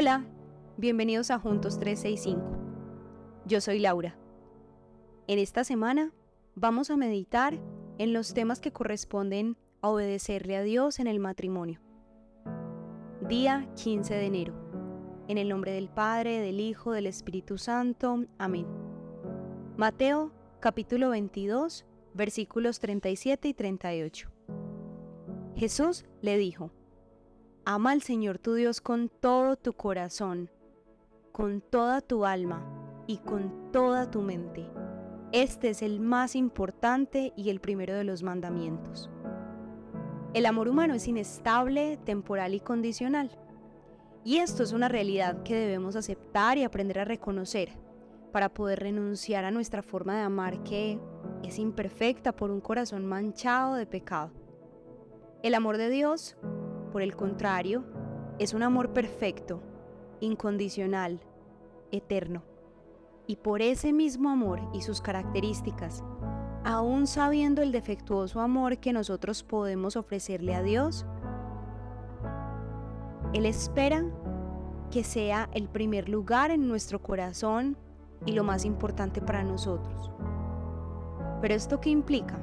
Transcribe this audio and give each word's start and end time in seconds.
Hola, 0.00 0.24
bienvenidos 0.78 1.30
a 1.30 1.38
Juntos 1.38 1.78
365. 1.78 2.40
Yo 3.44 3.60
soy 3.60 3.80
Laura. 3.80 4.16
En 5.26 5.38
esta 5.38 5.62
semana 5.62 6.10
vamos 6.54 6.88
a 6.88 6.96
meditar 6.96 7.60
en 7.98 8.14
los 8.14 8.32
temas 8.32 8.60
que 8.60 8.72
corresponden 8.72 9.58
a 9.82 9.90
obedecerle 9.90 10.56
a 10.56 10.62
Dios 10.62 11.00
en 11.00 11.06
el 11.06 11.18
matrimonio. 11.20 11.82
Día 13.28 13.68
15 13.76 14.14
de 14.14 14.24
enero. 14.24 14.54
En 15.28 15.36
el 15.36 15.50
nombre 15.50 15.72
del 15.72 15.90
Padre, 15.90 16.40
del 16.40 16.60
Hijo, 16.60 16.92
del 16.92 17.06
Espíritu 17.06 17.58
Santo. 17.58 18.24
Amén. 18.38 18.66
Mateo 19.76 20.32
capítulo 20.60 21.10
22 21.10 21.84
versículos 22.14 22.80
37 22.80 23.48
y 23.48 23.52
38. 23.52 24.30
Jesús 25.56 26.06
le 26.22 26.38
dijo, 26.38 26.70
Ama 27.66 27.92
al 27.92 28.02
Señor 28.02 28.38
tu 28.38 28.54
Dios 28.54 28.80
con 28.80 29.08
todo 29.08 29.56
tu 29.56 29.74
corazón, 29.74 30.50
con 31.30 31.60
toda 31.60 32.00
tu 32.00 32.24
alma 32.24 32.64
y 33.06 33.18
con 33.18 33.70
toda 33.70 34.10
tu 34.10 34.22
mente. 34.22 34.66
Este 35.32 35.68
es 35.68 35.82
el 35.82 36.00
más 36.00 36.36
importante 36.36 37.32
y 37.36 37.50
el 37.50 37.60
primero 37.60 37.94
de 37.94 38.04
los 38.04 38.22
mandamientos. 38.22 39.10
El 40.32 40.46
amor 40.46 40.68
humano 40.68 40.94
es 40.94 41.06
inestable, 41.06 41.98
temporal 41.98 42.54
y 42.54 42.60
condicional. 42.60 43.30
Y 44.24 44.38
esto 44.38 44.62
es 44.62 44.72
una 44.72 44.88
realidad 44.88 45.42
que 45.42 45.54
debemos 45.54 45.96
aceptar 45.96 46.56
y 46.56 46.64
aprender 46.64 46.98
a 46.98 47.04
reconocer 47.04 47.72
para 48.32 48.48
poder 48.48 48.80
renunciar 48.80 49.44
a 49.44 49.50
nuestra 49.50 49.82
forma 49.82 50.16
de 50.16 50.22
amar 50.22 50.62
que 50.62 50.98
es 51.42 51.58
imperfecta 51.58 52.32
por 52.32 52.50
un 52.50 52.60
corazón 52.60 53.04
manchado 53.06 53.74
de 53.74 53.86
pecado. 53.86 54.30
El 55.42 55.54
amor 55.54 55.78
de 55.78 55.90
Dios, 55.90 56.36
por 56.90 57.02
el 57.02 57.16
contrario, 57.16 57.84
es 58.38 58.54
un 58.54 58.62
amor 58.62 58.92
perfecto, 58.92 59.62
incondicional, 60.20 61.20
eterno. 61.90 62.42
Y 63.26 63.36
por 63.36 63.62
ese 63.62 63.92
mismo 63.92 64.28
amor 64.30 64.60
y 64.72 64.82
sus 64.82 65.00
características, 65.00 66.02
aún 66.64 67.06
sabiendo 67.06 67.62
el 67.62 67.72
defectuoso 67.72 68.40
amor 68.40 68.78
que 68.78 68.92
nosotros 68.92 69.42
podemos 69.42 69.96
ofrecerle 69.96 70.54
a 70.54 70.62
Dios, 70.62 71.06
Él 73.32 73.46
espera 73.46 74.04
que 74.90 75.04
sea 75.04 75.48
el 75.52 75.68
primer 75.68 76.08
lugar 76.08 76.50
en 76.50 76.66
nuestro 76.66 77.00
corazón 77.00 77.76
y 78.26 78.32
lo 78.32 78.44
más 78.44 78.64
importante 78.64 79.20
para 79.20 79.44
nosotros. 79.44 80.10
Pero 81.40 81.54
esto 81.54 81.80
qué 81.80 81.90
implica? 81.90 82.38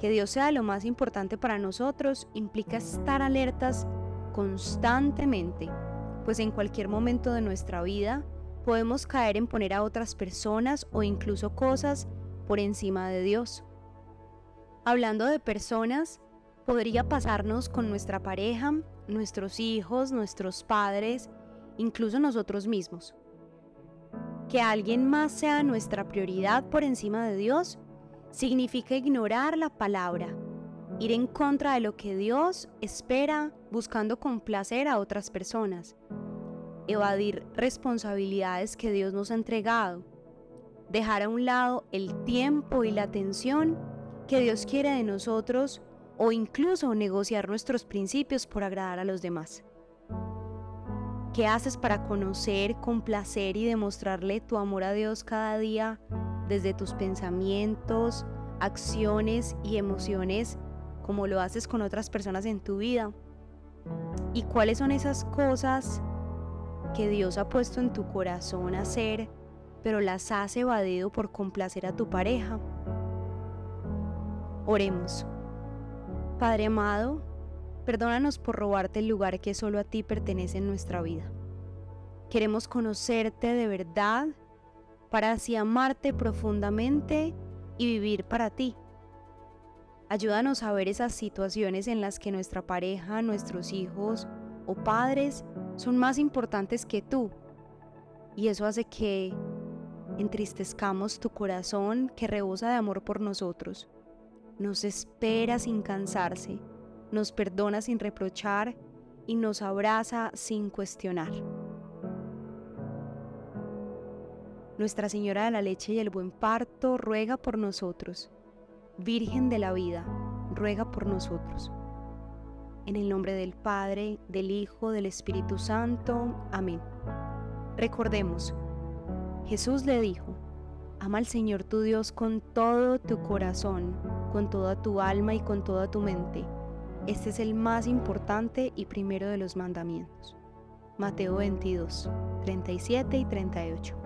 Que 0.00 0.10
Dios 0.10 0.30
sea 0.30 0.52
lo 0.52 0.62
más 0.62 0.84
importante 0.84 1.38
para 1.38 1.58
nosotros 1.58 2.28
implica 2.34 2.76
estar 2.76 3.22
alertas 3.22 3.86
constantemente, 4.32 5.70
pues 6.24 6.38
en 6.38 6.50
cualquier 6.50 6.88
momento 6.88 7.32
de 7.32 7.40
nuestra 7.40 7.82
vida 7.82 8.24
podemos 8.64 9.06
caer 9.06 9.36
en 9.36 9.46
poner 9.46 9.72
a 9.72 9.82
otras 9.82 10.14
personas 10.14 10.86
o 10.92 11.02
incluso 11.02 11.54
cosas 11.54 12.08
por 12.46 12.58
encima 12.58 13.08
de 13.08 13.22
Dios. 13.22 13.64
Hablando 14.84 15.24
de 15.24 15.38
personas, 15.38 16.20
podría 16.66 17.08
pasarnos 17.08 17.68
con 17.68 17.88
nuestra 17.88 18.22
pareja, 18.22 18.72
nuestros 19.08 19.60
hijos, 19.60 20.12
nuestros 20.12 20.64
padres, 20.64 21.30
incluso 21.78 22.20
nosotros 22.20 22.66
mismos 22.66 23.14
que 24.48 24.60
alguien 24.60 25.08
más 25.08 25.32
sea 25.32 25.62
nuestra 25.62 26.06
prioridad 26.08 26.64
por 26.64 26.84
encima 26.84 27.26
de 27.26 27.36
Dios 27.36 27.78
significa 28.36 28.94
ignorar 28.94 29.56
la 29.56 29.70
palabra, 29.70 30.36
ir 31.00 31.10
en 31.10 31.26
contra 31.26 31.72
de 31.72 31.80
lo 31.80 31.96
que 31.96 32.14
Dios 32.14 32.68
espera 32.82 33.50
buscando 33.70 34.20
complacer 34.20 34.88
a 34.88 34.98
otras 34.98 35.30
personas, 35.30 35.96
evadir 36.86 37.46
responsabilidades 37.54 38.76
que 38.76 38.92
Dios 38.92 39.14
nos 39.14 39.30
ha 39.30 39.34
entregado, 39.36 40.04
dejar 40.90 41.22
a 41.22 41.30
un 41.30 41.46
lado 41.46 41.86
el 41.92 42.24
tiempo 42.24 42.84
y 42.84 42.90
la 42.90 43.04
atención 43.04 43.78
que 44.28 44.40
Dios 44.40 44.66
quiere 44.66 44.90
de 44.90 45.02
nosotros 45.02 45.80
o 46.18 46.30
incluso 46.30 46.94
negociar 46.94 47.48
nuestros 47.48 47.86
principios 47.86 48.46
por 48.46 48.64
agradar 48.64 48.98
a 48.98 49.06
los 49.06 49.22
demás. 49.22 49.64
¿Qué 51.32 51.46
haces 51.46 51.78
para 51.78 52.06
conocer, 52.06 52.76
complacer 52.82 53.56
y 53.56 53.64
demostrarle 53.64 54.42
tu 54.42 54.58
amor 54.58 54.84
a 54.84 54.92
Dios 54.92 55.24
cada 55.24 55.56
día 55.56 55.98
desde 56.48 56.74
tus 56.74 56.94
pensamientos, 56.94 58.26
acciones 58.60 59.56
y 59.62 59.76
emociones 59.76 60.58
como 61.02 61.26
lo 61.26 61.40
haces 61.40 61.68
con 61.68 61.82
otras 61.82 62.10
personas 62.10 62.44
en 62.46 62.60
tu 62.60 62.78
vida? 62.78 63.12
¿Y 64.34 64.42
cuáles 64.42 64.78
son 64.78 64.90
esas 64.90 65.24
cosas 65.26 66.02
que 66.94 67.08
Dios 67.08 67.38
ha 67.38 67.48
puesto 67.48 67.80
en 67.80 67.92
tu 67.92 68.06
corazón 68.12 68.74
hacer, 68.74 69.28
pero 69.82 70.00
las 70.00 70.32
has 70.32 70.56
evadido 70.56 71.10
por 71.10 71.32
complacer 71.32 71.86
a 71.86 71.94
tu 71.94 72.08
pareja? 72.10 72.58
Oremos. 74.66 75.26
Padre 76.38 76.66
amado, 76.66 77.22
Perdónanos 77.86 78.40
por 78.40 78.56
robarte 78.56 78.98
el 78.98 79.06
lugar 79.06 79.38
que 79.38 79.54
solo 79.54 79.78
a 79.78 79.84
ti 79.84 80.02
pertenece 80.02 80.58
en 80.58 80.66
nuestra 80.66 81.02
vida. 81.02 81.30
Queremos 82.30 82.66
conocerte 82.66 83.54
de 83.54 83.68
verdad 83.68 84.26
para 85.10 85.32
así 85.32 85.56
amarte 85.56 86.12
profundamente 86.12 87.34
y 87.78 87.86
vivir 87.86 88.24
para 88.24 88.50
ti. 88.50 88.76
Ayúdanos 90.08 90.62
a 90.62 90.72
ver 90.72 90.88
esas 90.88 91.12
situaciones 91.14 91.88
en 91.88 92.00
las 92.00 92.18
que 92.18 92.30
nuestra 92.30 92.62
pareja, 92.62 93.22
nuestros 93.22 93.72
hijos 93.72 94.28
o 94.66 94.74
padres 94.74 95.44
son 95.76 95.96
más 95.96 96.18
importantes 96.18 96.86
que 96.86 97.02
tú. 97.02 97.30
Y 98.36 98.48
eso 98.48 98.66
hace 98.66 98.84
que 98.84 99.34
entristezcamos 100.18 101.18
tu 101.18 101.30
corazón 101.30 102.12
que 102.16 102.26
rebosa 102.26 102.68
de 102.68 102.74
amor 102.74 103.02
por 103.02 103.20
nosotros. 103.20 103.88
Nos 104.58 104.84
espera 104.84 105.58
sin 105.58 105.82
cansarse 105.82 106.60
nos 107.10 107.32
perdona 107.32 107.80
sin 107.80 107.98
reprochar 107.98 108.76
y 109.26 109.36
nos 109.36 109.62
abraza 109.62 110.30
sin 110.34 110.70
cuestionar. 110.70 111.32
Nuestra 114.78 115.08
Señora 115.08 115.46
de 115.46 115.50
la 115.50 115.62
Leche 115.62 115.94
y 115.94 115.98
el 115.98 116.10
Buen 116.10 116.30
Parto 116.30 116.98
ruega 116.98 117.36
por 117.36 117.58
nosotros. 117.58 118.30
Virgen 118.98 119.48
de 119.48 119.58
la 119.58 119.72
Vida, 119.72 120.06
ruega 120.54 120.90
por 120.90 121.06
nosotros. 121.06 121.70
En 122.86 122.96
el 122.96 123.08
nombre 123.08 123.32
del 123.32 123.54
Padre, 123.54 124.18
del 124.28 124.50
Hijo, 124.50 124.90
del 124.90 125.06
Espíritu 125.06 125.58
Santo. 125.58 126.34
Amén. 126.52 126.80
Recordemos, 127.76 128.54
Jesús 129.46 129.84
le 129.86 130.00
dijo, 130.00 130.36
ama 131.00 131.18
al 131.18 131.26
Señor 131.26 131.64
tu 131.64 131.80
Dios 131.80 132.12
con 132.12 132.40
todo 132.40 132.98
tu 132.98 133.22
corazón, 133.22 133.96
con 134.32 134.50
toda 134.50 134.80
tu 134.82 135.00
alma 135.00 135.34
y 135.34 135.40
con 135.40 135.64
toda 135.64 135.90
tu 135.90 136.00
mente 136.00 136.44
este 137.06 137.30
es 137.30 137.38
el 137.38 137.54
más 137.54 137.86
importante 137.86 138.72
y 138.74 138.86
primero 138.86 139.28
de 139.28 139.36
los 139.36 139.54
mandamientos. 139.54 140.36
Mateo 140.98 141.36
22, 141.36 142.10
37 142.44 143.18
y 143.18 143.24
38. 143.26 144.05